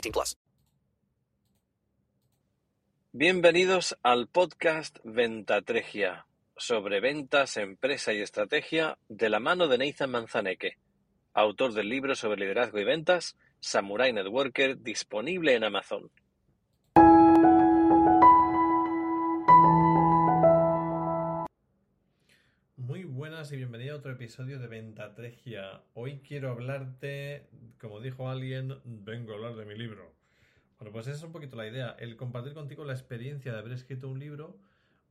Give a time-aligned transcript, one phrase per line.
[0.00, 0.38] 18 plus.
[3.12, 10.78] Bienvenidos al podcast Ventatregia sobre ventas, empresa y estrategia de la mano de Nathan Manzaneque,
[11.32, 16.10] autor del libro sobre liderazgo y ventas, Samurai Networker, disponible en Amazon.
[23.18, 25.82] Buenas y bienvenido a otro episodio de Ventatregia.
[25.94, 27.48] Hoy quiero hablarte,
[27.80, 30.14] como dijo alguien, vengo a hablar de mi libro.
[30.78, 33.72] Bueno, pues esa es un poquito la idea, el compartir contigo la experiencia de haber
[33.72, 34.60] escrito un libro,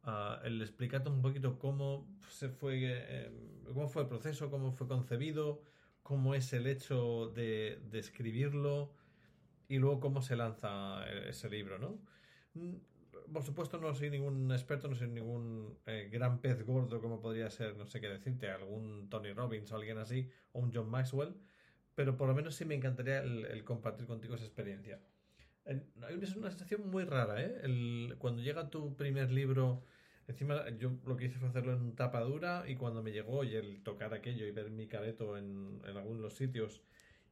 [0.05, 3.29] uh, el explicarte un poquito cómo se fue, eh,
[3.65, 5.61] cómo fue el proceso, cómo fue concebido,
[6.01, 8.93] cómo es el hecho de, de escribirlo
[9.67, 11.99] y luego cómo se lanza ese libro, ¿no?
[13.31, 17.49] Por supuesto no soy ningún experto, no soy ningún eh, gran pez gordo como podría
[17.49, 21.35] ser, no sé qué decirte, algún Tony Robbins o alguien así, o un John Maxwell,
[21.95, 24.99] pero por lo menos sí me encantaría el, compartir contigo esa experiencia.
[25.65, 27.59] Es una sensación muy rara, ¿eh?
[27.63, 29.83] El, cuando llega tu primer libro,
[30.27, 33.55] encima yo lo que hice fue hacerlo en tapa dura y cuando me llegó y
[33.55, 36.83] el tocar aquello y ver mi careto en, algunos sitios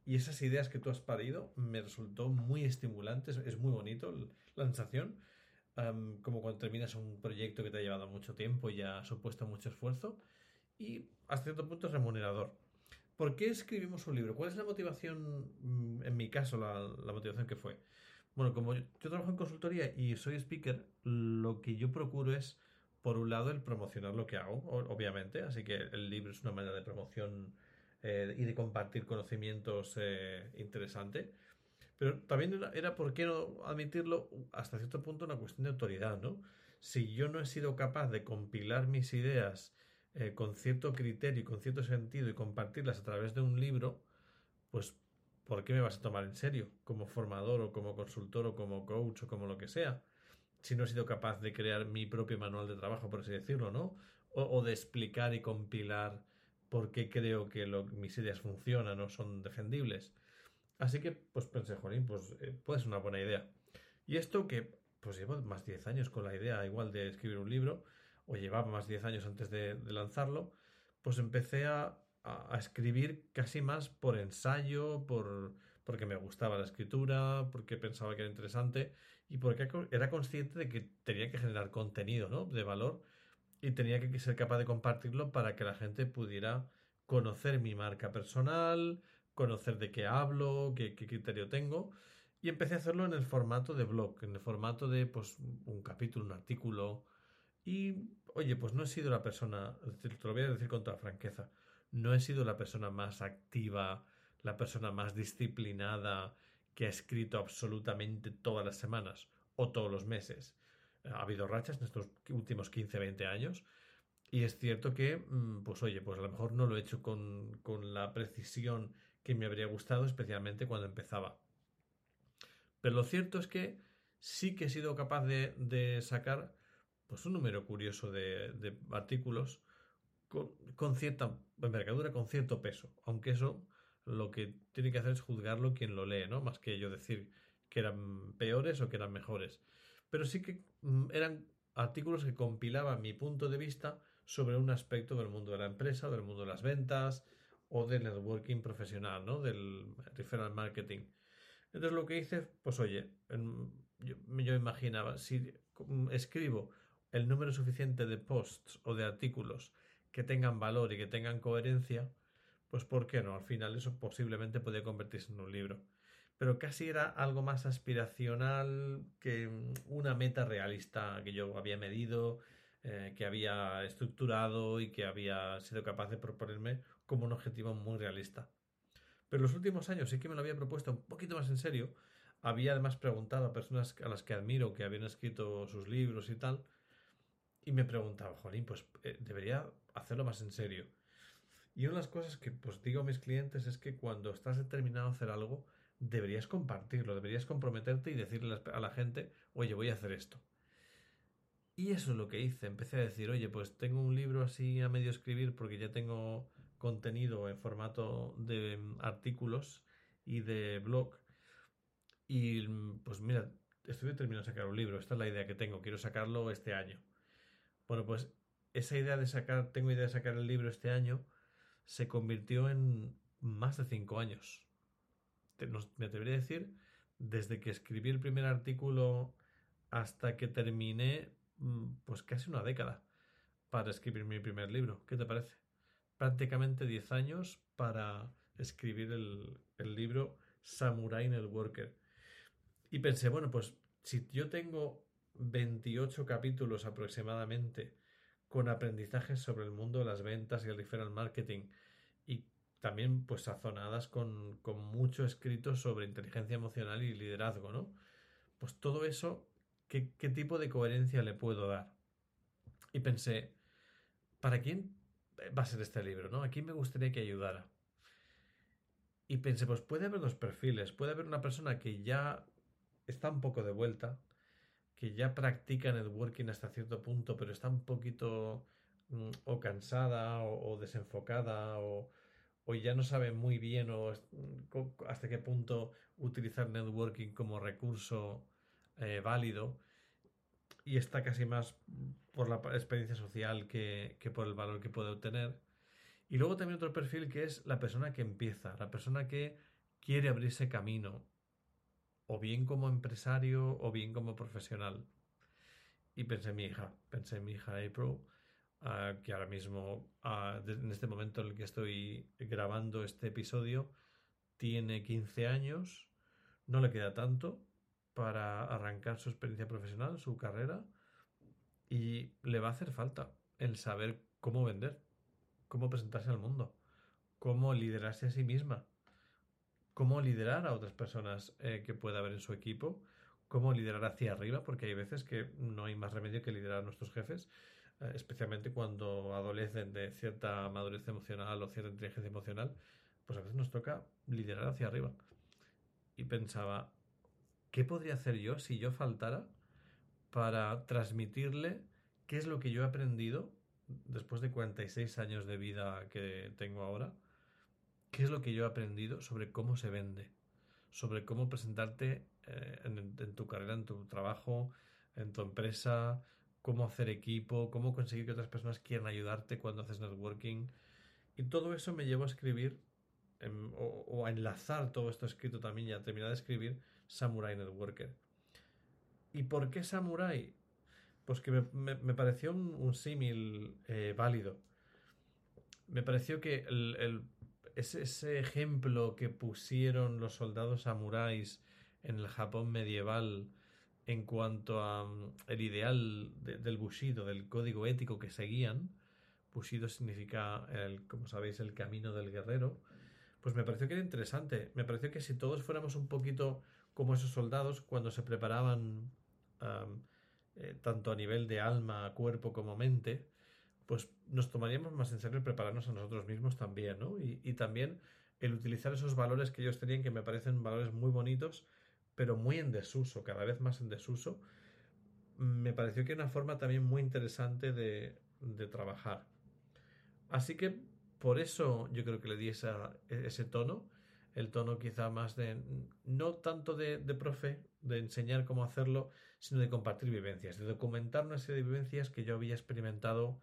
[0.04, 4.14] y esas ideas que tú has parido, me resultó muy estimulante, es, es muy bonito
[4.54, 5.16] la sensación
[5.76, 9.46] um, como cuando terminas un proyecto que te ha llevado mucho tiempo y ha supuesto
[9.46, 10.18] mucho esfuerzo
[10.78, 12.58] y hasta cierto punto es remunerador.
[13.16, 14.34] ¿Por qué escribimos un libro?
[14.34, 17.78] ¿Cuál es la motivación, mm, en mi caso, la, la motivación que fue?
[18.34, 22.58] Bueno, como yo, yo, trabajo en consultoría y soy speaker, lo que yo procuro es,
[23.00, 26.52] por un lado, el promocionar lo que hago, obviamente, así que el libro es una
[26.52, 27.54] manera de promoción
[28.02, 31.32] eh, y de compartir conocimientos eh, interesante.
[31.98, 34.28] Pero también era, ¿por qué no admitirlo?
[34.52, 36.42] Hasta cierto punto una cuestión de autoridad, ¿no?
[36.80, 39.74] Si yo no he sido capaz de compilar mis ideas
[40.14, 44.02] eh, con cierto criterio y con cierto sentido y compartirlas a través de un libro,
[44.70, 44.94] pues
[45.46, 46.70] ¿por qué me vas a tomar en serio?
[46.84, 50.02] Como formador o como consultor o como coach o como lo que sea.
[50.60, 53.70] Si no he sido capaz de crear mi propio manual de trabajo, por así decirlo,
[53.70, 53.96] ¿no?
[54.30, 56.22] O, de explicar y compilar
[56.68, 60.12] por qué creo que mis ideas funcionan o son defendibles.
[60.78, 63.48] Así que, pues pensé, Jolín, pues eh, puede ser una buena idea.
[64.06, 67.38] Y esto que, pues llevo más de 10 años con la idea igual de escribir
[67.38, 67.84] un libro,
[68.26, 70.52] o llevaba más de 10 años antes de, lanzarlo,
[71.02, 75.54] pues empecé a, a, a, escribir casi más por ensayo, por,
[75.84, 78.92] porque me gustaba la escritura, porque pensaba que era interesante
[79.28, 82.44] y porque era consciente de que tenía que generar contenido, ¿no?
[82.46, 83.02] De valor
[83.60, 86.66] y tenía que ser capaz de compartirlo para que la gente pudiera
[87.06, 89.00] conocer mi marca personal,
[89.36, 91.92] conocer de qué hablo, qué, qué, criterio tengo.
[92.42, 95.82] Y empecé a hacerlo en el formato de blog, en el formato de pues, un
[95.82, 97.04] capítulo, un artículo.
[97.64, 97.94] Y,
[98.34, 101.50] oye, pues no he sido la persona, te lo voy a decir con toda franqueza,
[101.92, 104.04] no he sido la persona más activa,
[104.42, 106.36] la persona más disciplinada
[106.74, 110.56] que ha escrito absolutamente todas las semanas o todos los meses.
[111.04, 113.64] Ha habido rachas en estos últimos 15, 20 años.
[114.30, 117.02] Y es cierto que, mm, pues oye, pues a lo mejor no lo he hecho
[117.02, 118.94] con, con la precisión
[119.26, 121.36] que me habría gustado, especialmente cuando empezaba.
[122.80, 123.82] Pero lo cierto es que
[124.20, 126.54] sí que he sido capaz de, sacar
[127.08, 129.60] pues un número curioso de, artículos
[130.28, 132.94] con, con, cierta envergadura, con cierto peso.
[133.04, 133.66] Aunque eso
[134.04, 136.40] lo que tiene que hacer es juzgarlo quien lo lee, ¿no?
[136.40, 137.32] Más que yo decir
[137.68, 139.60] que eran peores o que eran mejores.
[140.08, 145.16] Pero sí que mm, eran artículos que compilaban mi punto de vista sobre un aspecto
[145.16, 147.24] del mundo de la empresa, del mundo de las ventas,
[147.68, 149.40] o del networking profesional, ¿no?
[149.40, 151.00] Del referral marketing.
[151.72, 153.10] Entonces lo que hice, pues oye,
[154.00, 155.52] yo, yo imaginaba, si
[156.10, 156.70] escribo
[157.12, 159.72] el número suficiente de posts o de artículos
[160.10, 162.10] que tengan valor y que tengan coherencia,
[162.70, 163.34] pues ¿por qué no?
[163.34, 165.80] Al final eso posiblemente puede convertirse en un libro.
[166.38, 169.48] pero casi era algo más aspiracional que
[169.86, 172.40] una meta realista que yo había medido,
[172.82, 177.98] eh, que había estructurado y que había sido capaz de proponerme como un objetivo muy
[177.98, 178.50] realista.
[179.28, 181.58] Pero en los últimos años sí que me lo había propuesto un poquito más en
[181.58, 181.94] serio.
[182.42, 186.36] Había además preguntado a personas a las que admiro que habían escrito sus libros y
[186.36, 186.64] tal.
[187.64, 190.86] Y me preguntaba, Jolín, pues eh, debería hacerlo más en serio.
[191.74, 194.56] Y una de las cosas que pues digo a mis clientes es que cuando estás
[194.56, 195.64] determinado a hacer algo,
[195.98, 200.40] deberías compartirlo, deberías comprometerte y decirle a la gente, oye, voy a hacer esto.
[201.74, 202.66] Y eso es lo que hice.
[202.66, 206.50] Empecé a decir, oye, pues tengo un libro así a medio escribir porque ya tengo
[206.78, 209.82] contenido en formato de mm, artículos
[210.24, 211.18] y de blog.
[212.28, 213.50] Y mm, pues mira,
[213.84, 214.98] estoy determinado a sacar un libro.
[214.98, 215.80] Esta es la idea que tengo.
[215.80, 217.00] Quiero sacarlo este año.
[217.88, 218.28] Bueno, pues
[218.72, 221.24] esa idea de sacar, tengo idea de sacar el libro este año,
[221.86, 224.60] se convirtió en más de cinco años.
[225.96, 226.74] Me atrevería a decir,
[227.18, 229.34] desde que escribí el primer artículo
[229.90, 233.02] hasta que terminé, mm, pues casi una década
[233.70, 235.02] para escribir mi primer libro.
[235.06, 235.65] ¿Qué te parece?
[236.16, 241.94] Prácticamente 10 años para escribir el, libro Samurai Worker
[242.90, 245.04] Y pensé, bueno, pues si yo tengo
[245.34, 247.94] 28 capítulos aproximadamente
[248.48, 251.68] con aprendizajes sobre el mundo de las ventas y el referral marketing
[252.26, 252.46] y
[252.80, 257.92] también pues sazonadas con, con mucho escrito sobre inteligencia emocional y liderazgo, ¿no?
[258.58, 259.46] Pues todo eso,
[259.88, 261.92] ¿qué, ¿qué tipo de coherencia le puedo dar?
[262.92, 263.52] Y pensé,
[264.40, 264.95] ¿para quién
[265.56, 266.42] va a ser este libro, ¿no?
[266.42, 267.66] Aquí me gustaría que ayudara.
[269.28, 270.92] Y pensé, pues puede haber dos perfiles.
[270.92, 272.44] Puede haber una persona que ya
[273.06, 274.18] está un poco de vuelta,
[274.94, 278.66] que ya practica networking hasta cierto punto, pero está un poquito
[279.08, 282.10] mm, o cansada o, desenfocada o,
[282.82, 284.12] ya no sabe muy bien o
[285.08, 288.44] hasta qué punto utilizar networking como recurso
[288.98, 289.78] eh, válido
[290.86, 291.74] y está casi más
[292.32, 295.60] por la experiencia social que, por el valor que puede obtener.
[296.28, 299.58] Y luego también otro perfil que es la persona que empieza, la persona que
[300.00, 301.26] quiere abrirse camino,
[302.26, 305.04] o bien como empresario o bien como profesional.
[306.14, 308.18] Y pensé en mi hija, pensé en mi hija April,
[308.82, 313.90] ah, que ahora mismo, ah, en este momento en el que estoy grabando este episodio,
[314.56, 316.08] tiene 15 años,
[316.66, 317.60] no le queda tanto,
[318.16, 320.82] para arrancar su experiencia profesional, su carrera,
[321.90, 324.98] y le va a hacer falta el saber cómo vender,
[325.68, 326.74] cómo presentarse al mundo,
[327.38, 328.86] cómo liderarse a sí misma,
[329.92, 333.02] cómo liderar a otras personas eh, que pueda haber en su equipo,
[333.48, 336.84] cómo liderar hacia arriba, porque hay veces que no hay más remedio que liderar a
[336.84, 337.50] nuestros jefes,
[338.00, 342.74] eh, especialmente cuando adolecen de cierta madurez emocional o cierta inteligencia emocional,
[343.26, 345.12] pues a veces nos toca liderar hacia arriba.
[346.16, 346.95] Y pensaba,
[347.76, 349.46] ¿qué podría hacer yo si yo faltara
[350.30, 351.82] para transmitirle
[352.26, 353.52] qué es lo que yo he aprendido
[354.06, 357.12] después de 46 años de vida que tengo ahora?
[358.10, 360.30] ¿Qué es lo que yo he aprendido sobre cómo se vende?
[360.90, 364.70] Sobre cómo presentarte eh, en, tu carrera, en tu trabajo,
[365.14, 366.24] en tu empresa,
[366.62, 370.66] cómo hacer equipo, cómo conseguir que otras personas quieran ayudarte cuando haces networking.
[371.36, 372.80] Y todo eso me llevó a escribir
[373.76, 378.10] o, a enlazar todo esto escrito también y a terminar de escribir Samurai Networker.
[379.32, 380.54] ¿Y por qué Samurai?
[381.24, 384.58] Pues que me, pareció un, símil eh, válido.
[385.88, 387.24] Me pareció que el,
[387.74, 391.60] ese, ejemplo que pusieron los soldados samuráis
[392.02, 393.48] en el Japón medieval
[394.06, 398.90] en cuanto a mm, el ideal del Bushido, del código ético que seguían,
[399.52, 402.78] Bushido significa, el, como sabéis, el camino del guerrero,
[403.46, 404.72] pues me pareció que era interesante.
[404.74, 409.12] Me pareció que si todos fuéramos un poquito como esos soldados cuando se preparaban
[410.56, 413.24] eh, tanto a nivel de alma, cuerpo como mente,
[413.86, 417.18] pues nos tomaríamos más en serio el prepararnos a nosotros mismos también, ¿no?
[417.20, 418.00] Y, también
[418.40, 421.64] el utilizar esos valores que ellos tenían, que me parecen valores muy bonitos,
[422.16, 424.40] pero muy en desuso, cada vez más en desuso,
[425.38, 429.24] me pareció que era una forma también muy interesante de trabajar.
[430.30, 433.88] Así que por eso yo creo que le di ese tono,
[434.34, 435.62] el tono quizá más de,
[436.04, 441.38] no tanto de, profe, de enseñar cómo hacerlo, sino de compartir vivencias, de documentar una
[441.38, 443.40] serie de vivencias que yo había experimentado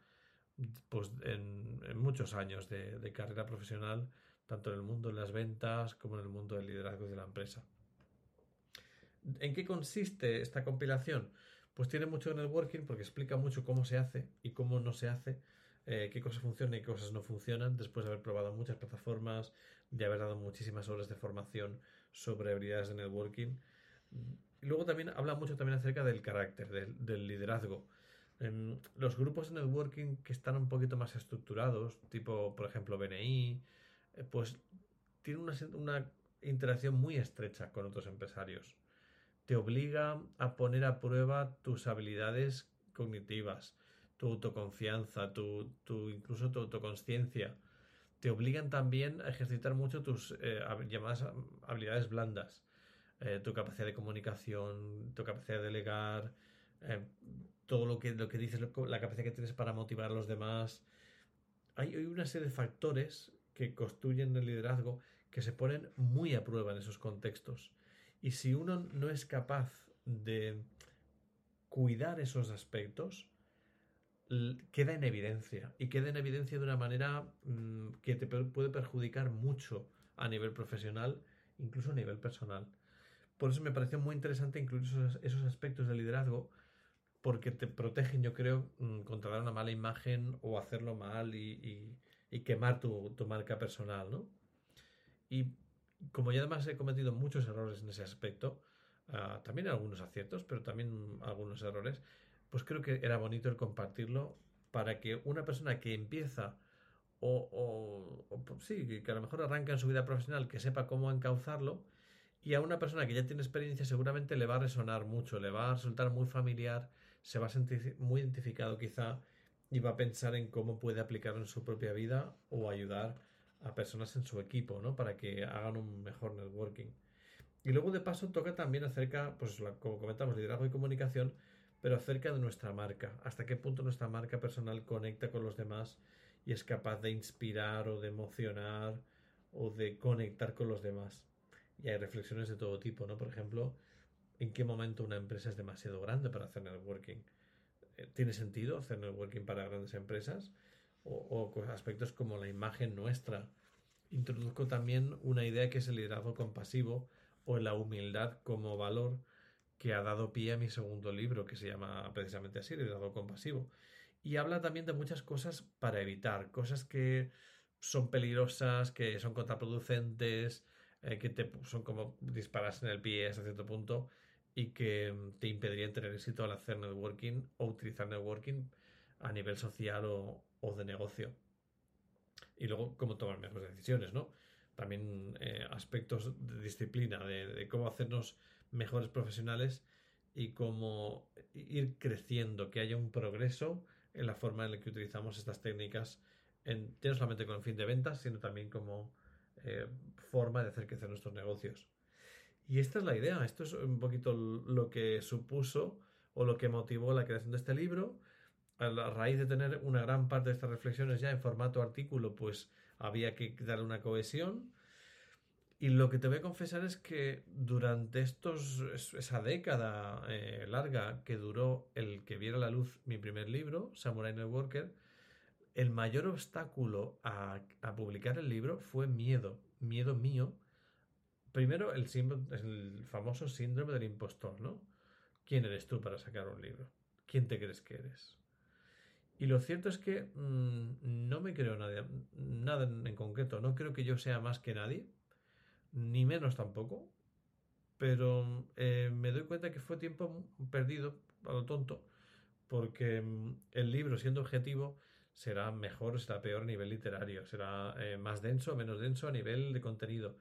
[0.89, 4.07] pues, en, muchos años de, de, carrera profesional,
[4.45, 7.23] tanto en el mundo de las ventas como en el mundo del liderazgo de la
[7.23, 7.65] empresa.
[9.39, 11.31] ¿En qué consiste esta compilación?
[11.73, 15.41] Pues tiene mucho networking porque explica mucho cómo se hace y cómo no se hace
[15.85, 19.53] eh, qué cosas funcionan y qué cosas no funcionan, después de haber probado muchas plataformas,
[19.91, 21.79] de haber dado muchísimas horas de formación
[22.11, 23.57] sobre habilidades de networking.
[24.61, 27.85] Y luego también habla mucho también acerca del carácter, del, liderazgo.
[28.95, 33.61] Los grupos de networking que están un poquito más estructurados, tipo por ejemplo BNI,
[34.15, 34.57] eh, pues
[35.21, 36.11] tienen una, una
[36.41, 38.77] interacción muy estrecha con otros empresarios.
[39.45, 43.75] Te obliga a poner a prueba tus habilidades cognitivas,
[44.17, 47.55] tu autoconfianza, tu, tu incluso tu autoconsciencia.
[48.19, 51.25] Te obligan también a ejercitar mucho tus eh, llamadas
[51.67, 52.63] habilidades blandas.
[53.19, 56.33] Eh, tu capacidad de comunicación, tu capacidad de delegar,
[56.81, 57.05] eh,
[57.65, 60.83] todo lo que, lo que dices, la capacidad que tienes para motivar a los demás.
[61.75, 66.43] Hay, hay una serie de factores que construyen el liderazgo que se ponen muy a
[66.43, 67.71] prueba en esos contextos.
[68.21, 70.61] Y si uno no es capaz de
[71.69, 73.27] cuidar esos aspectos,
[74.71, 75.73] queda en evidencia.
[75.79, 80.51] Y queda en evidencia de una manera mm, que te puede perjudicar mucho a nivel
[80.51, 81.21] profesional,
[81.57, 82.67] incluso a nivel personal.
[83.37, 84.83] Por eso me pareció muy interesante incluir
[85.21, 86.49] esos, aspectos de liderazgo,
[87.21, 91.97] porque te protegen, yo creo, mm, contra dar una mala imagen o hacerlo mal y,
[92.45, 94.27] quemar tu, marca personal, ¿no?
[95.29, 95.45] Y
[96.11, 98.61] como ya además he cometido muchos errores en ese aspecto,
[99.09, 102.01] ah, también algunos aciertos, pero también algunos errores,
[102.53, 104.37] pues creo que era bonito el compartirlo
[104.69, 106.55] para que una persona que empieza
[107.19, 107.49] o,
[108.29, 111.83] o, sí, que a lo mejor arranca en su vida profesional, que sepa cómo encauzarlo,
[112.43, 115.49] y a una persona que ya tiene experiencia seguramente le va a resonar mucho, le
[115.49, 116.91] va a resultar muy familiar,
[117.23, 119.19] se va a sentir muy identificado quizá
[119.71, 123.15] y va a pensar en cómo puede aplicarlo en su propia vida o ayudar
[123.63, 124.95] a personas en su equipo, ¿no?
[124.95, 126.91] Para que hagan un mejor networking.
[127.63, 131.33] Y luego de paso toca también acerca, pues como comentamos, liderazgo y comunicación,
[131.83, 135.97] pero acerca de nuestra marca, hasta qué punto nuestra marca personal conecta con los demás
[136.45, 139.01] y es capaz de inspirar o de emocionar
[139.51, 141.25] o de conectar con los demás.
[141.83, 143.17] Y hay reflexiones de todo tipo, ¿no?
[143.17, 143.75] Por ejemplo,
[144.39, 147.17] ¿en qué momento una empresa es demasiado grande para hacer networking?
[147.97, 150.53] Eh, ¿Tiene sentido hacer networking para grandes empresas?
[151.03, 153.49] o, aspectos como la imagen nuestra.
[154.09, 157.09] Introduzco también una idea que es el liderazgo compasivo
[157.43, 159.19] o la humildad como valor
[159.83, 163.69] que ha dado pie a mi segundo libro, que se llama precisamente así, liderazgo compasivo.
[164.23, 167.31] Y habla también de muchas cosas para evitar, cosas que
[167.79, 170.65] son peligrosas, que son contraproducentes,
[171.01, 174.09] eh, que te son como disparas en el pie hasta cierto punto
[174.55, 178.63] y que te impedirían tener éxito al hacer networking o utilizar networking
[179.19, 181.35] a nivel social o, o de negocio.
[182.55, 184.31] Y luego cómo tomar mejores decisiones, ¿no?
[184.77, 188.37] También eh, aspectos de disciplina, de, cómo hacernos
[188.73, 189.83] mejores profesionales
[190.33, 195.37] y cómo ir creciendo, que haya un progreso en la forma en la que utilizamos
[195.37, 196.21] estas técnicas,
[196.65, 199.13] en, no solamente con fin de ventas, sino también como
[199.63, 199.87] eh,
[200.31, 201.87] forma de hacer crecer nuestros negocios.
[202.67, 205.99] Y esta es la idea, esto es un poquito lo que supuso
[206.33, 208.19] o lo que motivó la creación de este libro
[208.77, 212.71] a raíz de tener una gran parte de estas reflexiones ya en formato artículo, pues
[212.97, 214.73] había que darle una cohesión.
[215.83, 221.35] Y lo que te voy a confesar es que durante esa década eh, larga que
[221.35, 224.93] duró el que viera la luz mi primer libro, Samurai Networker,
[225.75, 227.59] el mayor obstáculo a,
[227.97, 230.53] publicar el libro fue miedo, miedo mío.
[231.51, 232.07] Primero, el,
[233.03, 234.79] famoso síndrome del impostor, ¿no?
[235.45, 236.87] ¿Quién eres tú para sacar un libro?
[237.25, 238.37] ¿Quién te crees que eres?
[239.37, 243.59] Y lo cierto es que mm, no me creo nada, nada en, concreto.
[243.59, 245.05] No creo que yo sea más que nadie,
[245.93, 247.09] ni menos tampoco.
[247.97, 252.03] Pero eh, me doy cuenta que fue tiempo perdido, a lo tonto,
[252.67, 254.97] porque mm, el libro, siendo objetivo,
[255.33, 259.73] será mejor será peor a nivel literario, será eh, más denso menos denso a nivel
[259.73, 260.37] de contenido.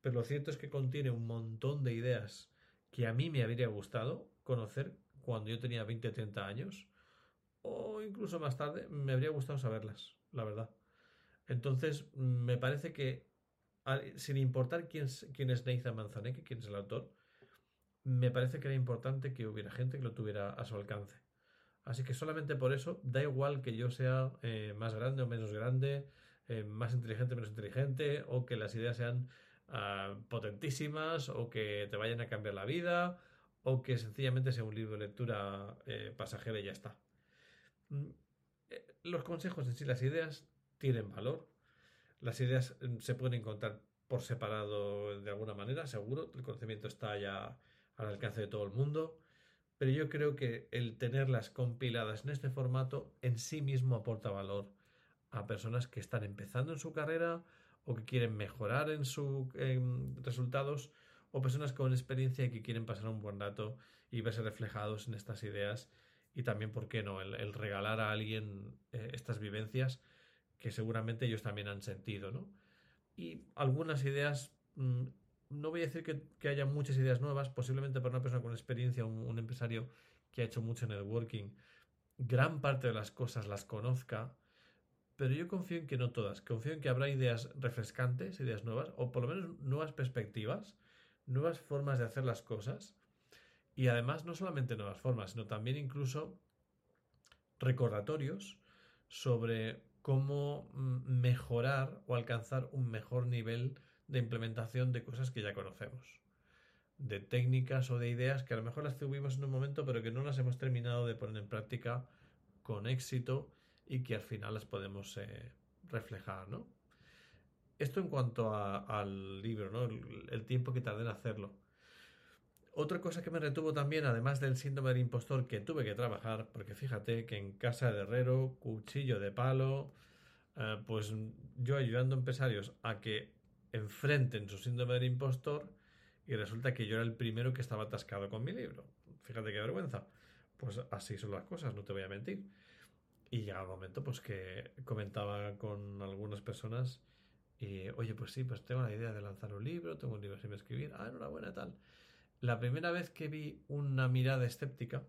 [0.00, 2.50] Pero lo cierto es que contiene un montón de ideas
[2.90, 6.88] que a mí me habría gustado conocer cuando yo tenía 20 o 30 años
[7.62, 10.70] o incluso más tarde, me habría gustado saberlas, la verdad.
[11.46, 13.29] Entonces, me parece que,
[14.16, 17.10] sin importar quién, quién es Nathan Manzaneque, quién es el autor,
[18.04, 21.20] me parece que era importante que hubiera gente que lo tuviera a su alcance.
[21.84, 25.52] Así que solamente por eso, da igual que yo sea eh, más grande o menos
[25.52, 26.08] grande,
[26.48, 29.28] eh, más inteligente o menos inteligente, o que las ideas sean
[29.68, 33.18] ah, potentísimas, o que te vayan a cambiar la vida,
[33.62, 36.96] o que sencillamente sea un libro de lectura eh, pasajera y ya está.
[37.88, 38.10] Mm,
[39.04, 40.46] los consejos en sí, las ideas
[40.78, 41.49] tienen valor.
[42.20, 46.32] Las ideas mm, se pueden encontrar por separado de alguna manera, seguro.
[46.34, 47.58] El conocimiento está ya
[47.96, 49.18] al alcance de todo el mundo.
[49.78, 54.70] Pero yo creo que el tenerlas compiladas en este formato en sí mismo aporta valor
[55.30, 57.42] a personas que están empezando en su carrera
[57.84, 59.48] o que quieren mejorar en sus
[60.22, 60.90] resultados
[61.30, 63.76] o personas con experiencia y que quieren pasar un buen rato
[64.10, 65.88] y verse reflejados en estas ideas
[66.34, 70.00] y también, ¿por qué no?, el, regalar a alguien eh, estas vivencias
[70.60, 72.48] que seguramente ellos también han sentido, ¿no?
[73.16, 75.06] Y algunas ideas, mm,
[75.48, 79.04] no voy a decir que, haya muchas ideas nuevas, posiblemente para una persona con experiencia,
[79.04, 79.88] un, un empresario
[80.30, 81.50] que ha hecho mucho networking,
[82.18, 84.36] gran parte de las cosas las conozca,
[85.16, 88.92] pero yo confío en que no todas, confío en que habrá ideas refrescantes, ideas nuevas,
[88.96, 90.76] o por lo menos nuevas perspectivas,
[91.26, 92.94] nuevas formas de hacer las cosas,
[93.74, 96.38] y además no solamente nuevas formas, sino también incluso
[97.58, 98.58] recordatorios
[99.08, 103.78] sobre cómo mm, mejorar o alcanzar un mejor nivel
[104.08, 106.20] de implementación de cosas que ya conocemos.
[106.98, 110.02] De técnicas o de ideas que a lo mejor las tuvimos en un momento pero
[110.02, 112.06] que no las hemos terminado de poner en práctica
[112.62, 113.50] con éxito
[113.86, 115.52] y que al final las podemos eh,
[115.84, 116.68] reflejar, ¿no?
[117.78, 119.84] Esto en cuanto al libro, ¿no?
[119.84, 121.59] El, el tiempo que tardé en hacerlo.
[122.72, 126.48] Otra cosa que me retuvo también, además del síndrome del impostor que tuve que trabajar,
[126.52, 129.92] porque fíjate que en casa de herrero, cuchillo de palo,
[130.56, 131.12] eh, pues
[131.56, 133.34] yo ayudando a empresarios a que
[133.72, 135.68] enfrenten su síndrome del impostor
[136.26, 138.84] y resulta que yo era el primero que estaba atascado con mi libro.
[139.22, 140.06] Fíjate qué vergüenza.
[140.56, 142.44] Pues así son las cosas, no te voy a mentir.
[143.30, 147.00] Y llega el momento pues que comentaba con algunas personas
[147.58, 150.38] y, oye, pues sí, pues tengo la idea de lanzar un libro, tengo un libro
[150.38, 151.74] sin escribir, ah, enhorabuena, tal.
[152.40, 155.02] La primera vez que vi una mirada escéptica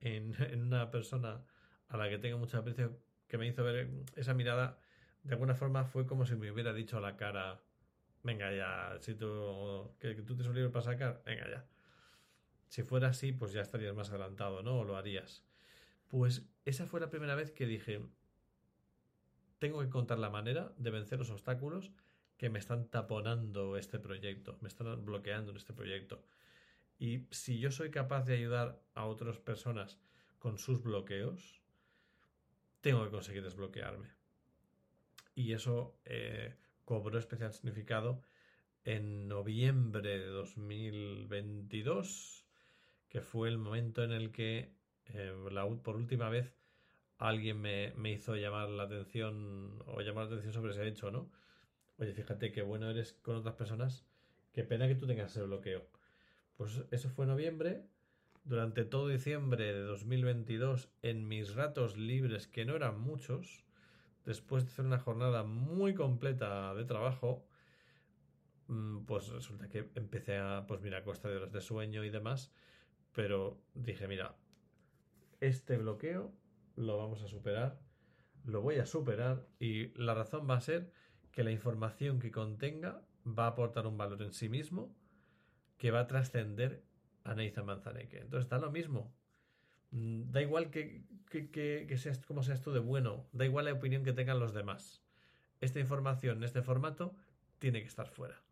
[0.00, 0.34] en,
[0.66, 1.44] una persona
[1.88, 4.78] a la que tengo mucha aprecio, que me hizo ver esa mirada,
[5.22, 7.60] de alguna forma fue como si me hubiera dicho a la cara,
[8.22, 11.66] venga ya, si tú, que, tú tienes un libro para sacar, venga ya.
[12.68, 14.80] Si fuera así, pues ya estarías más adelantado, ¿no?
[14.80, 15.44] O lo harías.
[16.08, 18.00] Pues esa fue la primera vez que dije,
[19.58, 21.92] tengo que contar la manera de vencer los obstáculos
[22.40, 26.24] que me están taponando este proyecto, me están bloqueando en este proyecto.
[26.98, 30.00] Y si yo soy capaz de ayudar a otras personas
[30.38, 31.60] con sus bloqueos,
[32.80, 34.08] tengo que conseguir desbloquearme.
[35.34, 36.54] Y eso eh,
[36.86, 38.22] cobró especial significado
[38.84, 42.46] en noviembre de 2022,
[43.10, 44.72] que fue el momento en el que
[45.08, 45.34] eh,
[45.82, 46.54] por última vez
[47.18, 51.30] alguien me, me, hizo llamar la atención o llamar la atención sobre ese hecho, ¿no?
[52.00, 54.06] Oye, fíjate qué bueno eres con otras personas,
[54.52, 55.86] qué pena que tú tengas ese bloqueo.
[56.56, 57.84] Pues eso fue noviembre.
[58.42, 63.66] Durante todo diciembre de 2022, en mis ratos libres, que no eran muchos,
[64.24, 67.46] después de hacer una jornada muy completa de trabajo,
[68.68, 72.50] mm, pues resulta que empecé a, pues mira, costa de horas de sueño y demás,
[73.12, 74.36] pero dije, mira,
[75.40, 76.32] este bloqueo
[76.76, 77.78] lo vamos a superar,
[78.46, 80.90] lo voy a superar y la razón va a ser
[81.32, 84.94] que la información que contenga va a aportar un valor en sí mismo
[85.76, 86.82] que va a trascender
[87.24, 88.18] a Nathan Manzaneque.
[88.18, 89.12] Entonces da lo mismo.
[89.90, 94.04] Mm, da igual que, que, seas, como seas tú de bueno, da igual la opinión
[94.04, 95.02] que tengan los demás.
[95.60, 97.14] Esta información en este formato
[97.58, 98.42] tiene que estar fuera.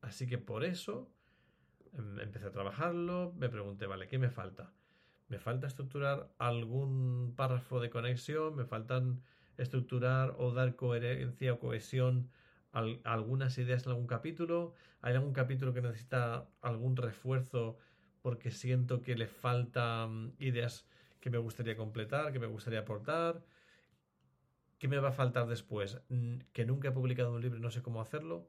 [0.00, 1.10] Así que por eso
[1.92, 4.72] em, empecé a trabajarlo, me pregunté, vale, ¿qué me falta?
[5.28, 8.54] ¿Me falta estructurar algún párrafo de conexión?
[8.56, 9.22] ¿Me faltan
[9.58, 12.30] estructurar o dar coherencia o cohesión
[12.72, 14.72] algunas ideas en algún capítulo.
[15.02, 17.76] Hay algún capítulo que necesita algún refuerzo
[18.22, 20.86] porque siento que le faltan ideas
[21.20, 23.42] que me gustaría completar, que me gustaría aportar.
[24.78, 26.00] ¿Qué me va a faltar después?
[26.52, 28.48] Que nunca he publicado un libro y no sé cómo hacerlo.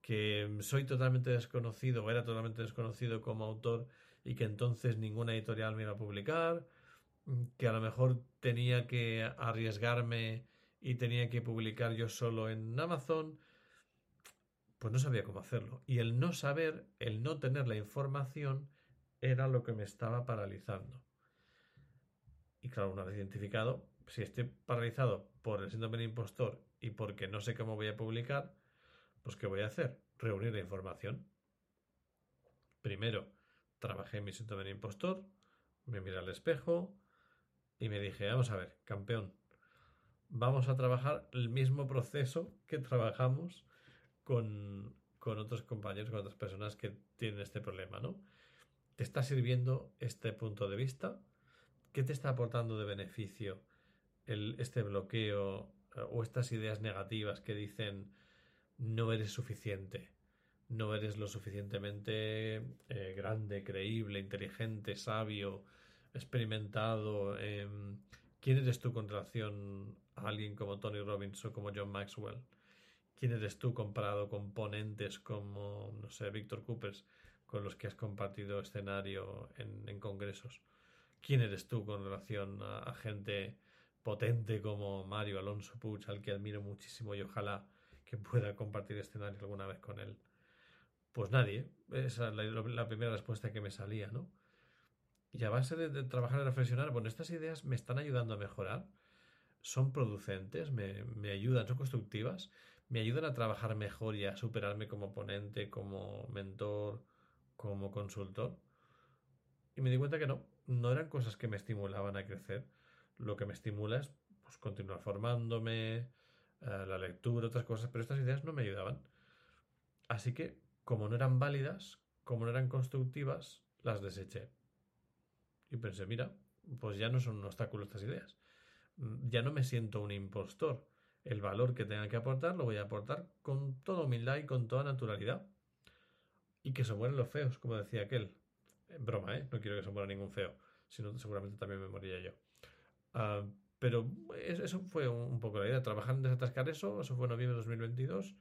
[0.00, 3.86] Que soy totalmente desconocido o era totalmente desconocido como autor
[4.24, 6.66] y que entonces ninguna editorial me iba a publicar.
[7.56, 10.46] Que a lo mejor tenía que arriesgarme
[10.80, 13.38] y tenía que publicar yo solo en Amazon,
[14.78, 15.82] pues no sabía cómo hacerlo.
[15.86, 18.68] Y el no saber, el no tener la información,
[19.22, 21.02] era lo que me estaba paralizando.
[22.60, 27.28] Y claro, una vez identificado, si estoy paralizado por el síndrome del impostor y porque
[27.28, 28.54] no sé cómo voy a publicar,
[29.22, 29.98] pues ¿qué voy a hacer?
[30.18, 31.26] Reunir la información.
[32.82, 33.32] Primero,
[33.78, 35.24] trabajé en mi síndrome del impostor,
[35.86, 36.94] me miré al espejo
[37.78, 39.32] y me dije, vamos a ver, campeón,
[40.28, 43.64] vamos a trabajar el mismo proceso que trabajamos
[44.24, 48.20] con, otros compañeros, con otras personas que tienen este problema, ¿no?
[48.96, 51.20] ¿Te está sirviendo este punto de vista?
[51.92, 53.62] ¿Qué te está aportando de beneficio
[54.26, 58.12] el, este bloqueo eh, o estas ideas negativas que dicen
[58.78, 60.10] no eres suficiente,
[60.68, 62.56] no eres lo suficientemente
[62.88, 65.64] eh, grande, creíble, inteligente, sabio,
[66.14, 67.98] experimentado, em,
[68.44, 72.36] ¿Quién eres tú con relación a alguien como Tony Robbins o como John Maxwell?
[73.14, 77.06] ¿Quién eres tú comparado con ponentes como, no sé, Víctor Coopers,
[77.46, 80.60] con los que has compartido escenario en, congresos?
[81.22, 83.56] ¿Quién eres tú con relación a, gente
[84.02, 87.64] potente como Mario Alonso Puig, al que admiro muchísimo y ojalá
[88.04, 90.18] que pueda compartir escenario alguna vez con él?
[91.12, 91.66] Pues nadie.
[91.92, 94.28] Esa es la, la primera respuesta que me salía, ¿no?
[95.34, 98.86] Y a base de, trabajar y reflexionar, bueno, estas ideas me están ayudando a mejorar,
[99.62, 102.50] son producentes, me, me ayudan, son constructivas,
[102.88, 107.02] me ayudan a trabajar mejor y a superarme como ponente, como mentor,
[107.56, 108.56] como consultor.
[109.74, 112.64] Y me di cuenta que no, no eran cosas que me estimulaban a crecer.
[113.18, 114.12] Lo que me estimula es
[114.44, 119.02] pues, continuar formándome, eh, la lectura, otras cosas, pero estas ideas no me ayudaban.
[120.08, 124.50] Así que, como no eran válidas, como no eran constructivas, las deseché.
[125.74, 126.32] Y pensé, mira,
[126.78, 128.36] pues ya no son un obstáculo estas ideas.
[128.96, 130.86] Ya no me siento un impostor
[131.24, 134.68] el valor que tenga que aportar lo voy a aportar con toda humildad y con
[134.68, 135.46] toda naturalidad.
[136.62, 138.34] Y que se mueren los feos, como decía aquel.
[138.88, 139.48] En broma, ¿eh?
[139.50, 140.54] No quiero que se muera ningún feo.
[140.88, 142.30] Si no, seguramente también me moriría yo.
[143.14, 145.82] Uh, pero eso fue un poco la idea.
[145.82, 147.00] Trabajar en desatascar eso.
[147.00, 148.34] Eso fue en noviembre de 2022.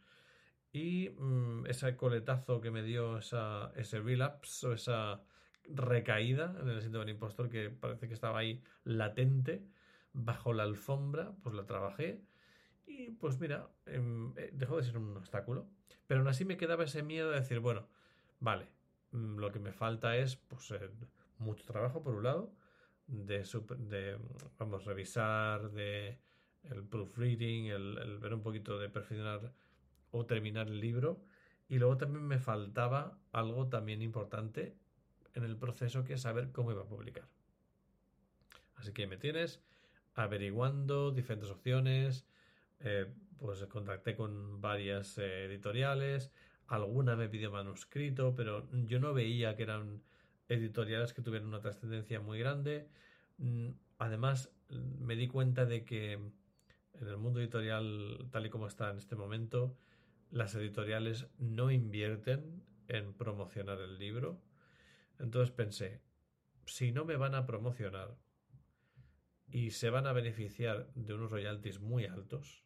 [0.71, 5.23] Y mmm, ese coletazo que me dio esa, ese relapse o esa
[5.65, 9.63] recaída en el síndrome del impostor que parece que estaba ahí latente
[10.13, 12.21] bajo la alfombra, pues la trabajé
[12.85, 15.67] y pues mira, eh, dejó de ser un obstáculo.
[16.07, 17.87] Pero aún así me quedaba ese miedo de decir, bueno,
[18.39, 18.67] vale,
[19.11, 20.89] mm, lo que me falta es pues eh,
[21.39, 22.53] mucho trabajo por un lado,
[23.07, 23.43] de,
[23.79, 24.17] de
[24.57, 26.19] vamos, revisar, de
[26.63, 29.53] el proofreading, el, el ver un poquito de perfeccionar
[30.11, 31.21] o terminar el libro.
[31.67, 34.77] Y luego también me faltaba algo también importante
[35.33, 37.27] en el proceso que saber cómo iba a publicar.
[38.75, 39.61] Así que me tienes
[40.15, 42.25] averiguando diferentes opciones,
[42.79, 46.31] eh, pues contacté con varias eh, editoriales,
[46.67, 50.01] alguna me pidió manuscrito, pero yo no veía que eran
[50.49, 52.87] editoriales que tuvieran una trascendencia muy grande.
[53.37, 58.91] Mm, además, me di cuenta de que en el mundo editorial, tal y como está
[58.91, 59.75] en este momento,
[60.31, 64.39] las editoriales no invierten en promocionar el libro.
[65.23, 66.01] Entonces pensé,
[66.65, 68.17] si no me van a promocionar
[69.47, 72.65] y se van a beneficiar de unos royalties muy altos,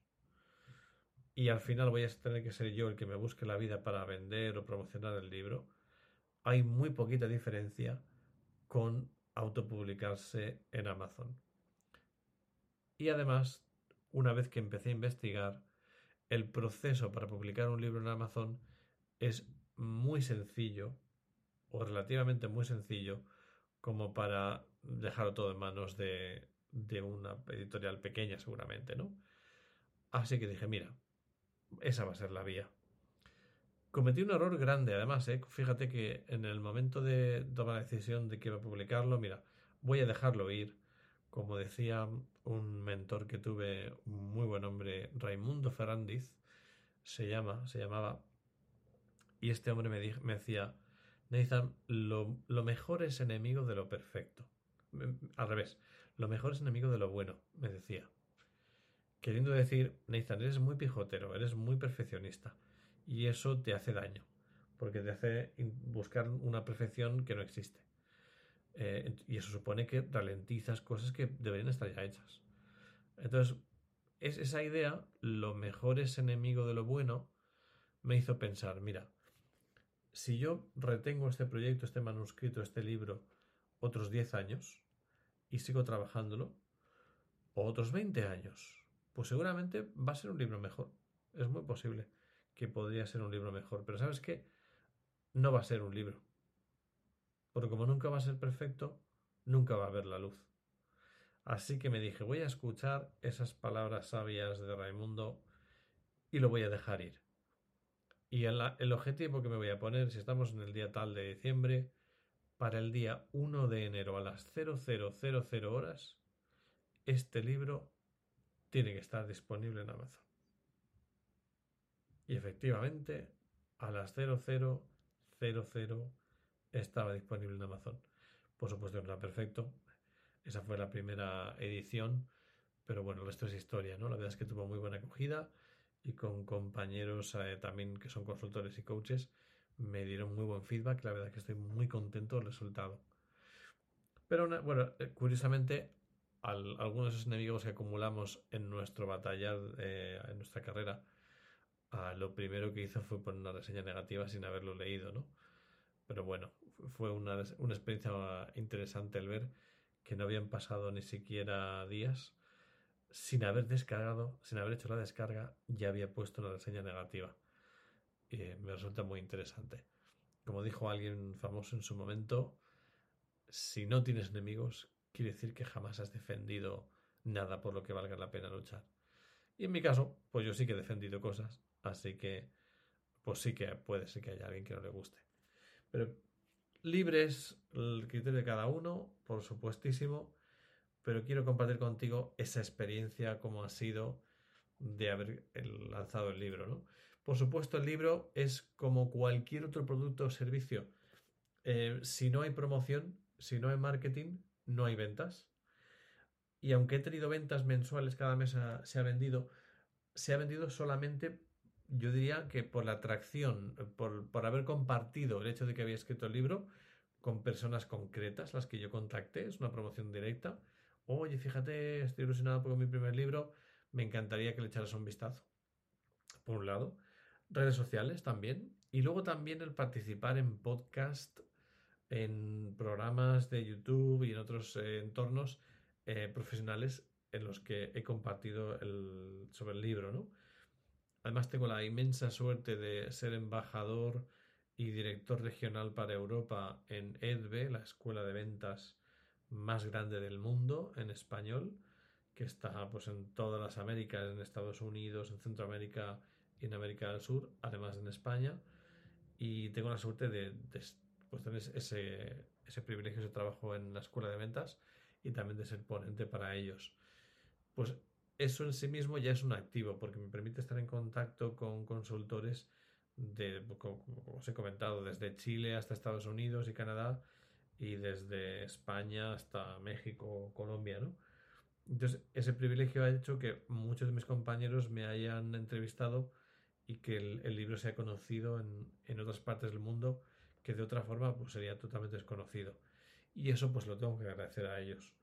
[1.36, 3.84] y al final voy a tener que ser yo el que me busque la vida
[3.84, 5.70] para vender o promocionar el libro,
[6.42, 8.02] hay muy poquita diferencia
[8.68, 11.40] con autopublicarse en Amazon.
[12.98, 13.64] Y además,
[14.12, 15.62] una vez que empecé a investigar,
[16.30, 18.60] el proceso para publicar un libro en Amazon
[19.20, 20.98] es muy sencillo,
[21.72, 23.24] o relativamente muy sencillo,
[23.82, 29.12] como para dejarlo todo en manos de, de una editorial pequeña seguramente, ¿no?
[30.12, 30.94] Así que dije, mira,
[31.82, 32.70] esa va a ser la vía.
[33.92, 35.42] Cometí un error grande, además, ¿eh?
[35.50, 39.44] fíjate que en el momento de tomar la decisión de que iba a publicarlo, mira,
[39.82, 40.78] voy a dejarlo ir.
[41.30, 42.08] Como decía
[42.44, 46.34] un mentor que tuve, un muy buen hombre, Raimundo Ferrandiz,
[47.04, 48.22] se llama, se llamaba,
[49.40, 50.74] y este hombre me, me decía,
[51.30, 54.46] Nathan, lo, lo mejor es enemigo de lo perfecto.
[55.36, 55.78] Al revés,
[56.18, 58.10] lo mejor es enemigo de lo bueno, me decía.
[59.22, 62.56] Queriendo decir, Nathan, eres muy pijotero, eres muy perfeccionista.
[63.06, 64.24] Y eso te hace daño,
[64.78, 65.54] porque te hace
[65.86, 67.80] buscar una perfección que no existe.
[68.76, 72.42] Eh, y eso supone que ralentizas cosas que deberían estar ya hechas.
[73.18, 73.56] Entonces,
[74.20, 77.30] es esa idea, lo mejor es enemigo de lo bueno,
[78.04, 79.10] me hizo pensar, mira,
[80.18, 83.24] si yo retengo este proyecto, este manuscrito, este libro,
[83.80, 84.82] otros 10 años,
[85.52, 86.56] y sigo trabajándolo,
[87.54, 90.92] o otros 20 años, pues seguramente va a ser un libro mejor.
[91.34, 92.08] Es muy posible
[92.56, 93.86] que podría ser un libro mejor.
[93.86, 94.44] Pero ¿sabes qué?
[95.34, 96.20] No va a ser un libro.
[97.54, 99.00] Porque como nunca va a ser perfecto,
[99.46, 100.40] nunca va a ver la luz.
[101.46, 105.44] Así que me dije, voy a escuchar esas palabras sabias de Raimundo
[106.32, 107.27] y lo voy a dejar ir.
[108.30, 111.36] Y el, objetivo que me voy a poner, si estamos en el día tal de
[111.36, 111.90] diciembre,
[112.58, 116.18] para el día 1 de enero a las 0000 horas,
[117.06, 117.94] este libro
[118.70, 120.22] tiene que estar disponible en Amazon.
[122.28, 123.30] Y efectivamente,
[123.78, 124.82] a las 0000
[126.74, 128.02] estaba disponible en Amazon.
[128.58, 129.74] Por supuesto, no era perfecto.
[130.44, 132.28] Esa fue la primera edición.
[132.86, 134.10] Pero bueno, esto es historia, ¿no?
[134.10, 135.50] La verdad es que tuvo muy buena acogida
[136.04, 139.30] y con compañeros eh, también que son consultores y coaches
[139.78, 141.04] me dieron muy buen feedback.
[141.04, 143.02] La verdad es que estoy muy contento del resultado.
[144.28, 145.94] Pero bueno, eh, curiosamente
[146.42, 151.04] algunos de esos enemigos que acumulamos en nuestro batallar, eh, en nuestra carrera,
[152.18, 155.28] lo primero que hizo fue poner una reseña negativa sin haberlo leído, ¿no?
[156.06, 156.54] Pero bueno,
[156.94, 158.12] fue una, una experiencia
[158.56, 159.52] interesante el ver
[160.04, 162.37] que no habían pasado ni siquiera días
[163.10, 167.36] sin haber descargado, sin haber hecho la descarga, ya había puesto una reseña negativa.
[168.30, 169.86] Y me resulta muy interesante.
[170.44, 172.58] Como dijo alguien famoso en su momento,
[173.50, 176.90] si no tienes enemigos, quiere decir que jamás has defendido
[177.24, 178.84] nada por lo que valga la pena luchar.
[179.58, 182.50] Y en mi caso, pues yo sí que he defendido cosas, así que
[183.24, 185.20] pues sí que puede ser que haya alguien que no le guste.
[185.92, 186.16] Pero
[186.84, 190.37] libres el criterio de cada uno, por supuestísimo,
[191.08, 194.22] pero quiero compartir contigo esa experiencia, como ha sido
[194.78, 195.46] de haber
[195.90, 196.86] lanzado el libro, ¿no?
[197.24, 200.86] Por supuesto, el libro es como cualquier otro producto o servicio.
[201.64, 205.48] Eh, si no hay promoción, si no hay marketing, no hay ventas.
[206.60, 209.48] Y aunque he tenido ventas mensuales, cada mes se ha vendido,
[210.14, 211.40] se ha vendido solamente,
[211.88, 215.96] yo diría que por la atracción, por, por haber compartido el hecho de que había
[215.96, 216.68] escrito el libro
[217.22, 220.60] con personas concretas, las que yo contacté, es una promoción directa.
[221.10, 223.54] Oye, fíjate, estoy ilusionado por mi primer libro,
[223.94, 225.42] me encantaría que le echaras un vistazo.
[226.44, 226.98] Por un lado,
[227.50, 231.40] redes sociales también, y luego también el participar en podcast
[232.10, 235.62] en programas de YouTube y en otros eh, entornos
[236.06, 238.78] eh, profesionales en los que he compartido
[239.52, 240.30] sobre el libro, ¿no?
[241.24, 244.28] Además tengo la inmensa suerte de ser embajador
[244.76, 248.98] y director regional para Europa en EDVE, la escuela de ventas
[249.50, 251.78] más grande del mundo en español,
[252.34, 256.20] que está pues en todas las Américas, en Estados Unidos, en Centroamérica
[256.60, 258.60] y en América del Sur, además en España.
[259.40, 260.82] Y tengo la suerte de, de
[261.30, 264.80] pues tener ese, ese privilegio, ese trabajo en la escuela de ventas
[265.24, 266.94] y también de ser ponente para ellos.
[267.74, 267.96] Pues
[268.38, 271.86] eso en sí mismo ya es un activo porque me permite estar en contacto con
[271.86, 272.70] consultores
[273.16, 277.24] de, como os he comentado, desde Chile hasta Estados Unidos y Canadá
[277.80, 281.16] y desde España hasta México, Colombia, ¿no?
[281.88, 286.34] Entonces, ese privilegio ha hecho que muchos de mis compañeros me hayan entrevistado
[286.86, 290.22] y que el, libro se haya conocido en, en otras partes del mundo
[290.64, 292.78] que de otra forma pues, sería totalmente desconocido.
[293.34, 295.14] Y eso pues lo tengo que agradecer a ellos.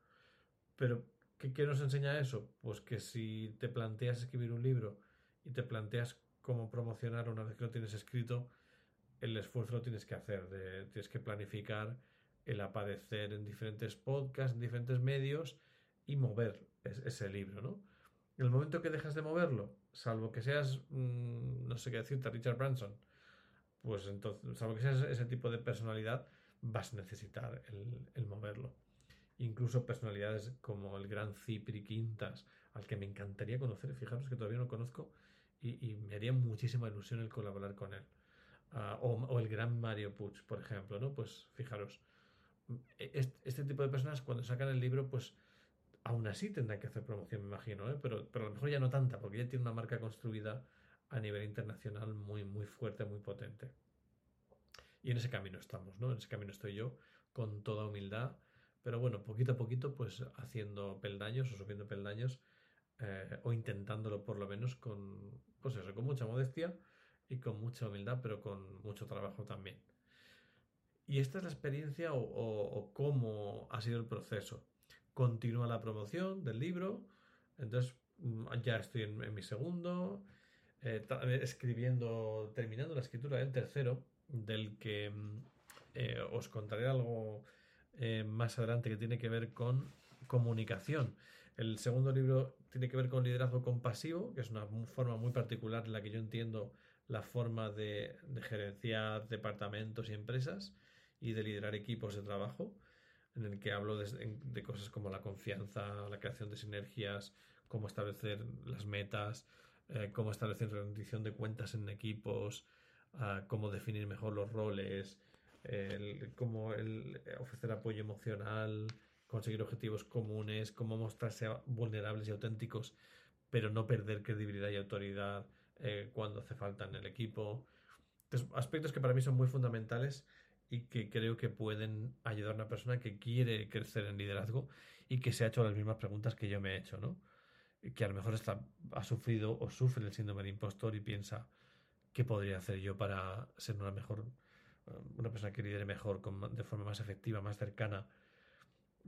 [0.77, 1.05] Pero,
[1.37, 2.51] ¿qué, ¿qué, nos enseña eso?
[2.63, 4.99] Pues que si te planteas escribir un libro
[5.45, 8.49] y te planteas cómo promocionar una vez que lo tienes escrito,
[9.21, 10.49] el esfuerzo lo tienes que hacer,
[10.93, 11.99] tienes que planificar
[12.45, 15.57] el aparecer en diferentes podcasts, en diferentes medios
[16.07, 17.83] y mover ese libro, ¿no?
[18.37, 22.31] En el momento que dejas de moverlo, salvo que seas, mmm, no sé qué decirte,
[22.31, 22.95] Richard Branson,
[23.81, 26.27] pues entonces, salvo que seas ese tipo de personalidad,
[26.63, 27.63] vas a necesitar
[28.15, 28.75] el, moverlo.
[29.39, 34.59] Incluso personalidades como el gran Cipri Quintas, al que me encantaría conocer, fijaros que todavía
[34.59, 35.13] no conozco
[35.61, 38.03] y, me haría muchísima ilusión el colaborar con él.
[38.73, 41.15] Ah, o, el gran Mario Puig, por ejemplo, ¿no?
[41.15, 42.01] Pues fijaros,
[42.99, 45.35] este, este, tipo de personas cuando sacan el libro, pues
[46.05, 47.99] aún así tendrán que hacer promoción, me imagino, ¿eh?
[48.01, 50.67] pero, pero a lo mejor ya no tanta, porque ya tiene una marca construida
[51.09, 53.71] a nivel internacional muy, muy fuerte, muy potente.
[55.03, 56.13] Y en ese camino estamos, ¿no?
[56.13, 56.97] En ese camino estoy yo,
[57.33, 58.37] con toda humildad,
[58.83, 62.41] pero bueno, poquito a poquito, pues haciendo peldaños o subiendo peldaños,
[63.01, 66.75] eh, o intentándolo por lo menos con, pues eso, con mucha modestia
[67.29, 69.81] y con mucha humildad, pero con mucho trabajo también.
[71.07, 74.67] Y esta es la experiencia o, cómo ha sido el proceso.
[75.13, 77.07] Continúa la promoción del libro,
[77.59, 80.25] entonces mm, ya estoy en mi segundo,
[80.85, 81.07] eh,
[81.41, 85.45] escribiendo, terminando la escritura del tercero, del que mm,
[85.95, 87.45] eh, os contaré algo
[87.95, 89.95] eh, más adelante que tiene que ver con
[90.27, 91.17] comunicación.
[91.57, 95.85] El segundo libro tiene que ver con liderazgo compasivo, que es una forma muy particular
[95.87, 96.75] en la que yo entiendo
[97.09, 100.75] la forma de, gerenciar departamentos y empresas
[101.25, 102.73] y de liderar equipos de trabajo,
[103.35, 107.35] en el que hablo de, de cosas como la confianza, la creación de sinergias,
[107.67, 109.47] cómo establecer las metas,
[109.89, 112.65] eh, cómo establecer rendición de cuentas en equipos,
[113.47, 115.21] cómo definir mejor los roles,
[116.35, 116.73] cómo
[117.39, 118.89] ofrecer apoyo emocional,
[119.27, 122.95] conseguir objetivos comunes, cómo mostrarse vulnerables y auténticos,
[123.51, 125.47] pero no perder credibilidad y autoridad
[125.81, 127.65] eh, cuando hace falta en el equipo.
[128.55, 130.25] aspectos que para mí son muy fundamentales
[130.83, 134.69] que creo que pueden ayudar a una persona que quiere crecer en liderazgo
[135.09, 137.19] y que se ha hecho las mismas preguntas que yo me he hecho, ¿no?
[137.93, 141.49] que a lo mejor está, ha sufrido o sufre el síndrome del impostor y piensa
[142.13, 144.25] qué podría hacer yo para ser una mejor,
[145.17, 148.07] una persona que lidere mejor, de forma más efectiva, más cercana.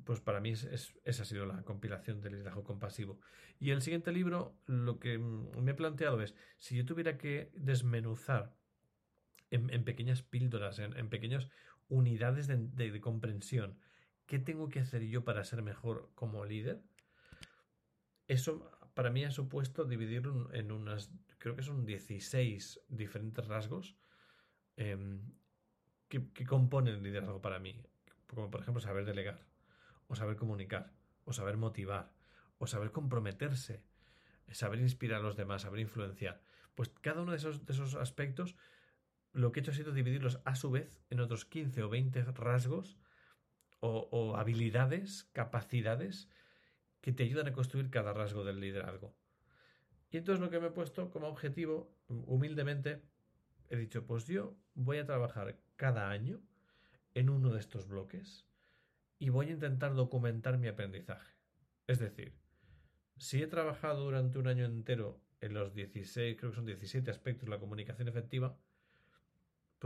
[0.05, 3.18] pues para mí es, esa ha sido la compilación del liderazgo compasivo.
[3.59, 8.55] Y el siguiente libro, lo que me he planteado es, si yo tuviera que desmenuzar
[9.50, 11.48] en, pequeñas píldoras, en, pequeñas
[11.88, 13.78] unidades de, comprensión,
[14.26, 16.82] ¿qué tengo que hacer yo para ser mejor como líder?
[18.26, 23.96] Eso para mí ha supuesto dividirlo en unas, creo que son 16 diferentes rasgos
[24.76, 25.20] em,
[26.09, 27.80] que, que componen el liderazgo para mí.
[28.26, 29.46] Como por ejemplo saber delegar,
[30.09, 30.92] o saber comunicar,
[31.24, 32.12] o saber motivar,
[32.59, 33.82] o saber comprometerse,
[34.52, 36.40] saber inspirar a los demás, saber influenciar.
[36.74, 38.56] Pues cada uno de esos, de esos aspectos
[39.37, 42.22] lo que he hecho ha sido dividirlos a su vez en otros 15 o 20
[42.33, 42.96] rasgos
[43.81, 46.29] o, habilidades, capacidades
[47.03, 49.14] que te ayudan a construir cada rasgo del liderazgo.
[50.11, 53.03] Y entonces lo que me he puesto como objetivo, humildemente,
[53.68, 56.40] he dicho, pues yo voy a trabajar cada año
[57.14, 58.46] en uno de estos bloques
[59.18, 61.35] y voy a intentar documentar mi aprendizaje.
[61.87, 62.35] Es decir,
[63.18, 67.44] si he trabajado durante un año entero en los 16, creo que son 17 aspectos
[67.44, 68.59] de la comunicación efectiva,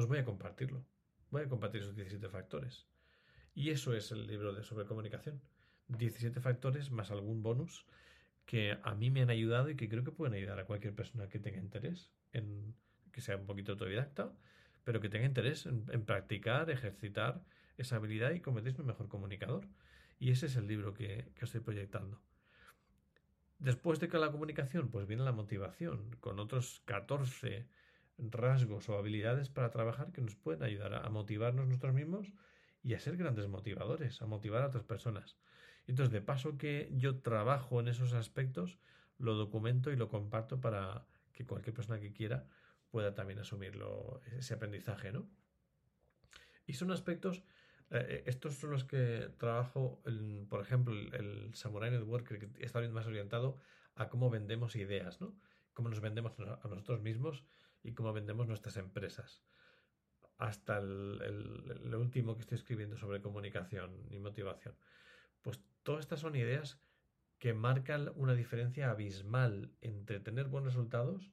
[0.01, 0.83] pues voy a compartirlo.
[1.31, 2.87] Voy a compartir esos 17 factores.
[3.55, 5.43] Y eso es el libro de sobre comunicación.
[5.89, 7.85] 17 factores más algún bonus
[8.47, 11.29] que a mí me han ayudado y que creo que pueden ayudar a cualquier persona
[11.29, 12.75] que tenga interés en
[13.13, 14.33] que sea un poquito autodidacta,
[14.85, 17.45] pero que tenga interés en, practicar, ejercitar
[17.77, 19.69] esa habilidad y convertirse en mejor comunicador.
[20.19, 22.23] Y ese es el libro que, que estoy proyectando.
[23.59, 27.69] Después de que la comunicación, pues viene la motivación, con otros 14
[28.31, 32.33] rasgos o habilidades para trabajar que nos pueden ayudar a, motivarnos nosotros mismos
[32.83, 35.37] y a ser grandes motivadores, a motivar a otras personas.
[35.87, 38.79] Entonces, de paso que yo trabajo en esos aspectos,
[39.19, 42.47] lo documento y lo comparto para que cualquier persona que quiera
[42.91, 45.29] pueda también asumirlo, ese aprendizaje, ¿no?
[46.67, 47.39] Y son aspectos,
[47.91, 50.03] eh, eh, estos son los que trabajo,
[50.49, 53.59] por ejemplo, el, el, Samurai Network, que está más orientado
[53.95, 55.35] a cómo vendemos ideas, ¿no?
[55.75, 57.45] Cómo nos vendemos a nosotros mismos
[57.83, 59.43] y cómo vendemos nuestras empresas.
[60.39, 64.75] Hasta el, último que estoy escribiendo sobre comunicación y motivación.
[65.43, 66.81] Pues todas estas son ideas
[67.39, 71.33] que marcan una diferencia abismal entre tener buenos resultados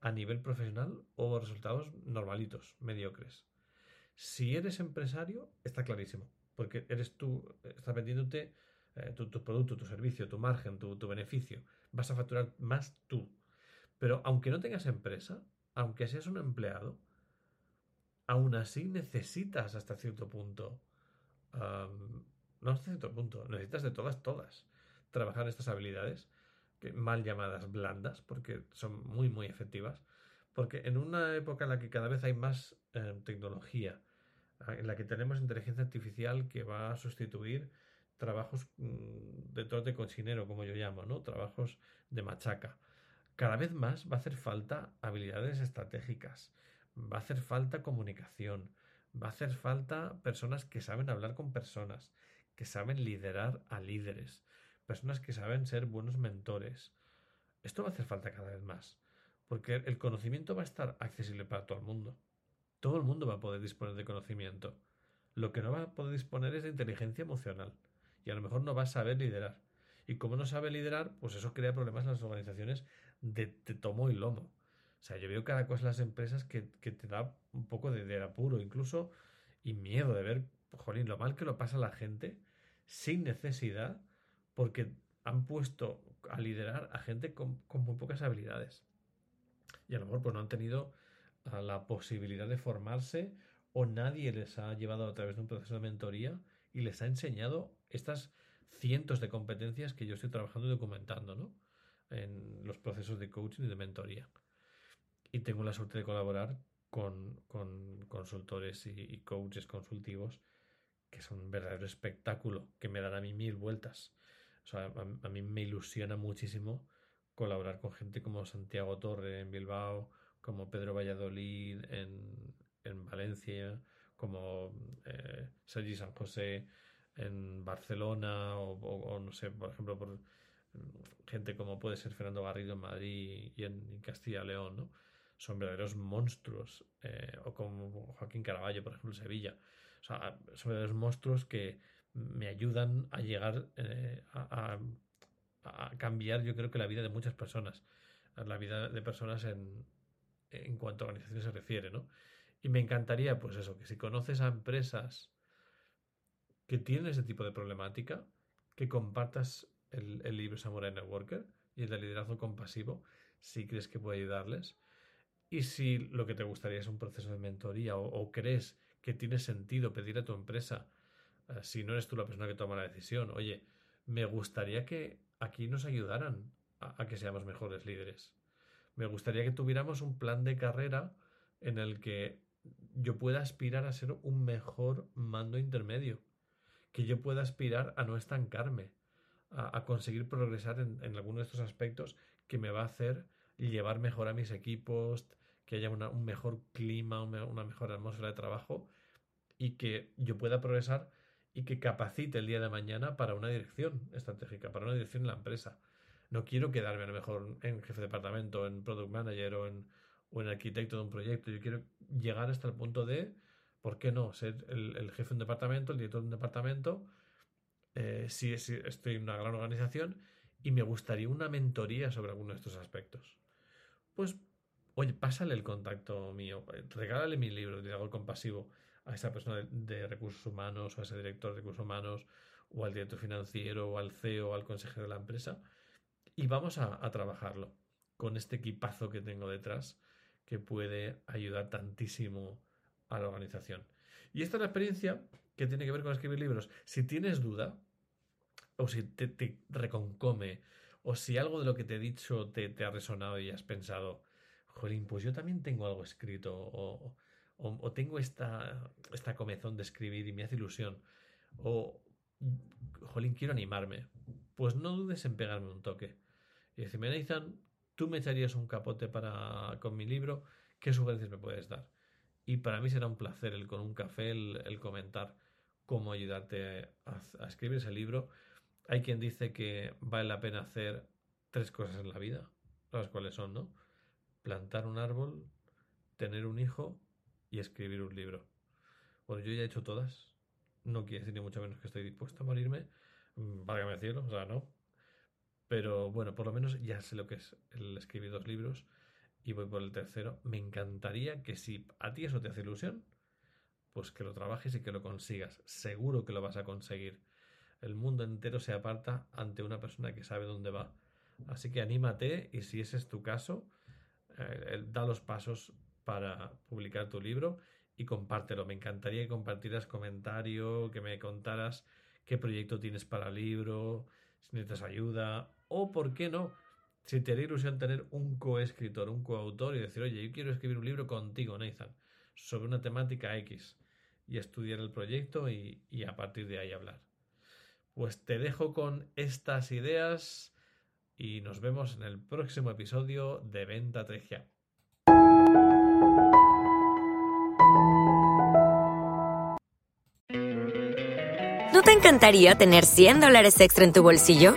[0.00, 3.46] a nivel profesional o resultados normalitos, mediocres.
[4.14, 8.54] Si eres empresario, está clarísimo, porque eres tú, estás vendiéndote
[8.96, 11.62] eh, tu, producto, tu servicio, tu margen, tu, tu beneficio.
[11.92, 13.32] Vas a facturar más tú.
[13.98, 15.42] Pero aunque no tengas empresa,
[15.74, 16.98] aunque seas un empleado,
[18.26, 20.80] aún así necesitas hasta cierto punto,
[21.52, 24.66] no hasta cierto punto, necesitas de todas, todas,
[25.10, 26.28] trabajar estas habilidades,
[26.78, 30.02] que, mal llamadas blandas, porque son muy, muy efectivas,
[30.52, 34.00] porque en una época en la que cada vez hay más eh, tecnología,
[34.68, 37.70] en la que tenemos inteligencia artificial que va a sustituir
[38.16, 41.22] trabajos mm, de todo de cochinero, como yo llamo, ¿no?
[41.22, 41.78] Trabajos
[42.10, 42.76] de machaca
[43.42, 46.54] cada vez más va a hacer falta habilidades estratégicas,
[46.96, 48.70] va a hacer falta comunicación,
[49.20, 52.12] va a hacer falta personas que saben hablar con personas,
[52.54, 54.44] que saben liderar a líderes,
[54.86, 56.94] personas que saben ser buenos mentores.
[57.64, 59.00] Esto va a hacer falta cada vez más,
[59.48, 62.16] porque el conocimiento va a estar accesible para todo el mundo.
[62.78, 64.78] Todo el mundo va a poder disponer de conocimiento.
[65.34, 67.74] Lo que no va a poder disponer es de inteligencia emocional,
[68.24, 69.58] y a lo mejor no va a saber liderar.
[70.06, 72.84] Y como no sabe liderar, pues eso crea problemas en las organizaciones
[73.22, 74.42] de, tomo y lomo.
[75.00, 78.22] O sea, yo veo cada cosa en las empresas que, te da un poco de,
[78.22, 79.10] apuro, incluso,
[79.64, 82.38] y miedo de ver, jolín, lo mal que lo pasa la gente
[82.84, 84.00] sin necesidad,
[84.54, 84.92] porque
[85.24, 88.84] han puesto a liderar a gente con, muy pocas habilidades.
[89.88, 90.92] Y a lo mejor pues no han tenido
[91.46, 93.32] ah, la posibilidad de formarse
[93.72, 96.38] o nadie les ha llevado a través de un proceso de mentoría
[96.72, 98.32] y les ha enseñado estas
[98.78, 101.52] cientos de competencias que yo estoy trabajando y documentando, ¿no?
[102.12, 104.28] En los procesos de coaching y de mentoría.
[105.30, 106.58] Y tengo la suerte de colaborar
[106.90, 107.40] con,
[108.08, 110.40] consultores y, coaches consultivos
[111.10, 114.14] que son un verdadero espectáculo, que me dan a mí mil vueltas.
[114.64, 116.86] O sea, a, mí me ilusiona muchísimo
[117.34, 120.10] colaborar con gente como Santiago Torre en Bilbao,
[120.40, 123.80] como Pedro Valladolid en, Valencia,
[124.16, 124.72] como
[125.04, 126.66] eh, Sergi San José
[127.16, 130.18] en Barcelona o, no sé, por ejemplo, por
[131.26, 134.92] gente como puede ser Fernando Garrido en Madrid y en, Castilla y León, ¿no?
[135.38, 136.84] Son verdaderos monstruos.
[137.02, 139.56] Eh, o como Joaquín Caraballo, por ejemplo, en Sevilla.
[140.02, 141.80] O sea, son verdaderos monstruos que
[142.14, 144.78] me ayudan a llegar eh, a,
[145.96, 147.82] cambiar, yo creo que la vida de muchas personas.
[148.36, 149.86] La vida de personas en,
[150.78, 151.90] cuanto a organizaciones se refiere.
[152.62, 155.30] Y me encantaría, pues eso, que si conoces a empresas
[156.66, 158.26] que tienen ese tipo de problemática,
[158.74, 163.02] que compartas el, el libro Samurai Networker y el de liderazgo compasivo,
[163.40, 164.76] si crees que puede ayudarles.
[165.50, 169.38] Y si lo que te gustaría es un proceso de mentoría o, crees que tiene
[169.38, 170.86] sentido pedir a tu empresa,
[171.48, 173.62] eh, si no eres tú la persona que toma la decisión, oye,
[174.06, 178.34] me gustaría que aquí nos ayudaran a que seamos mejores líderes.
[178.96, 181.14] Me gustaría que tuviéramos un plan de carrera
[181.60, 182.40] en el que
[182.94, 186.20] yo pueda aspirar a ser un mejor mando intermedio,
[186.92, 188.90] que yo pueda aspirar a no estancarme,
[189.54, 193.26] a, conseguir progresar en, en alguno de estos aspectos que me va a hacer
[193.58, 195.26] llevar mejor a mis equipos,
[195.64, 198.88] que haya un mejor clima, una, mejor atmósfera de trabajo
[199.58, 201.08] y que yo pueda progresar
[201.54, 205.28] y que capacite el día de mañana para una dirección estratégica, para una dirección en
[205.28, 205.78] la empresa.
[206.30, 209.86] No quiero quedarme a lo mejor en jefe de departamento, en product manager o en,
[210.30, 211.50] o arquitecto de un proyecto.
[211.50, 211.82] Yo quiero
[212.20, 213.34] llegar hasta el punto de,
[213.82, 214.32] ¿por qué no?
[214.32, 217.06] Ser el, el jefe de un departamento, el director de un departamento,
[217.94, 220.22] eh, si estoy en una gran organización
[220.62, 223.38] y me gustaría una mentoría sobre alguno de estos aspectos.
[224.14, 224.36] Pues,
[224.94, 228.70] oye, pásale el contacto mío, regálale mi libro de liderazgo compasivo
[229.04, 232.26] a esa persona de, recursos humanos o a ese director de recursos humanos
[232.70, 235.60] o al director financiero o al CEO o al consejero de la empresa
[236.36, 237.74] y vamos a trabajarlo
[238.16, 239.98] con este equipazo que tengo detrás
[240.44, 242.62] que puede ayudar tantísimo
[243.08, 243.84] a la organización.
[244.32, 245.22] Y esta es la experiencia
[245.56, 246.68] que tiene que ver con escribir libros.
[246.84, 247.78] Si tienes duda,
[248.76, 250.62] o si te, reconcome,
[251.02, 254.24] o si algo de lo que te he dicho te, ha resonado y has pensado,
[254.66, 260.32] jolín, pues yo también tengo algo escrito, o tengo esta, esta comezón de escribir y
[260.32, 261.00] me hace ilusión,
[261.58, 262.02] o,
[263.02, 264.06] jolín, quiero animarme,
[264.54, 266.16] pues no dudes en pegarme un toque.
[266.76, 267.60] Y decirme, Nathan,
[267.94, 270.42] tú me echarías un capote para, con mi libro,
[270.80, 271.88] ¿qué sugerencias me puedes dar?
[272.44, 275.36] Y para mí será un placer el con un café el, comentar
[275.86, 278.28] cómo ayudarte a, a escribir ese libro.
[278.88, 281.08] Hay quien dice que vale la pena hacer
[281.50, 282.50] tres cosas en la vida,
[282.90, 283.72] las cuales son, ¿no?
[284.42, 285.46] Plantar un árbol,
[286.16, 286.98] tener un hijo
[287.50, 288.48] y escribir un libro.
[289.26, 290.28] Bueno, yo ya he hecho todas.
[290.84, 292.88] No quiere decir ni mucho menos que estoy dispuesto a morirme.
[293.36, 294.66] Mm, Válgame el cielo, o sea, no.
[295.68, 298.84] Pero bueno, por lo menos ya sé lo que es el escribir dos libros
[299.44, 300.40] y voy por el tercero.
[300.44, 303.04] Me encantaría que si a ti eso te hace ilusión,
[303.92, 305.62] pues que lo trabajes y que lo consigas.
[305.64, 307.20] Seguro que lo vas a conseguir.
[307.80, 310.94] El mundo entero se aparta ante una persona que sabe dónde va.
[311.48, 313.68] Así que anímate y si ese es tu caso,
[314.38, 315.72] eh, da los pasos
[316.04, 317.58] para publicar tu libro
[317.96, 318.64] y compártelo.
[318.64, 321.84] Me encantaría que compartieras comentario, que me contaras
[322.24, 324.06] qué proyecto tienes para el libro,
[324.40, 326.54] si necesitas ayuda o, ¿por qué no?
[327.04, 330.78] Si te haría ilusión tener un coescritor, un coautor y decir, oye, yo quiero escribir
[330.78, 331.94] un libro contigo, Nathan,
[332.34, 333.76] sobre una temática X
[334.26, 337.00] y estudiar el proyecto y, a partir de ahí hablar.
[337.94, 340.54] Pues te dejo con estas ideas
[341.18, 344.46] y nos vemos en el próximo episodio de Venta Tregia.
[351.72, 354.56] ¿No te encantaría tener 100 dólares extra en tu bolsillo?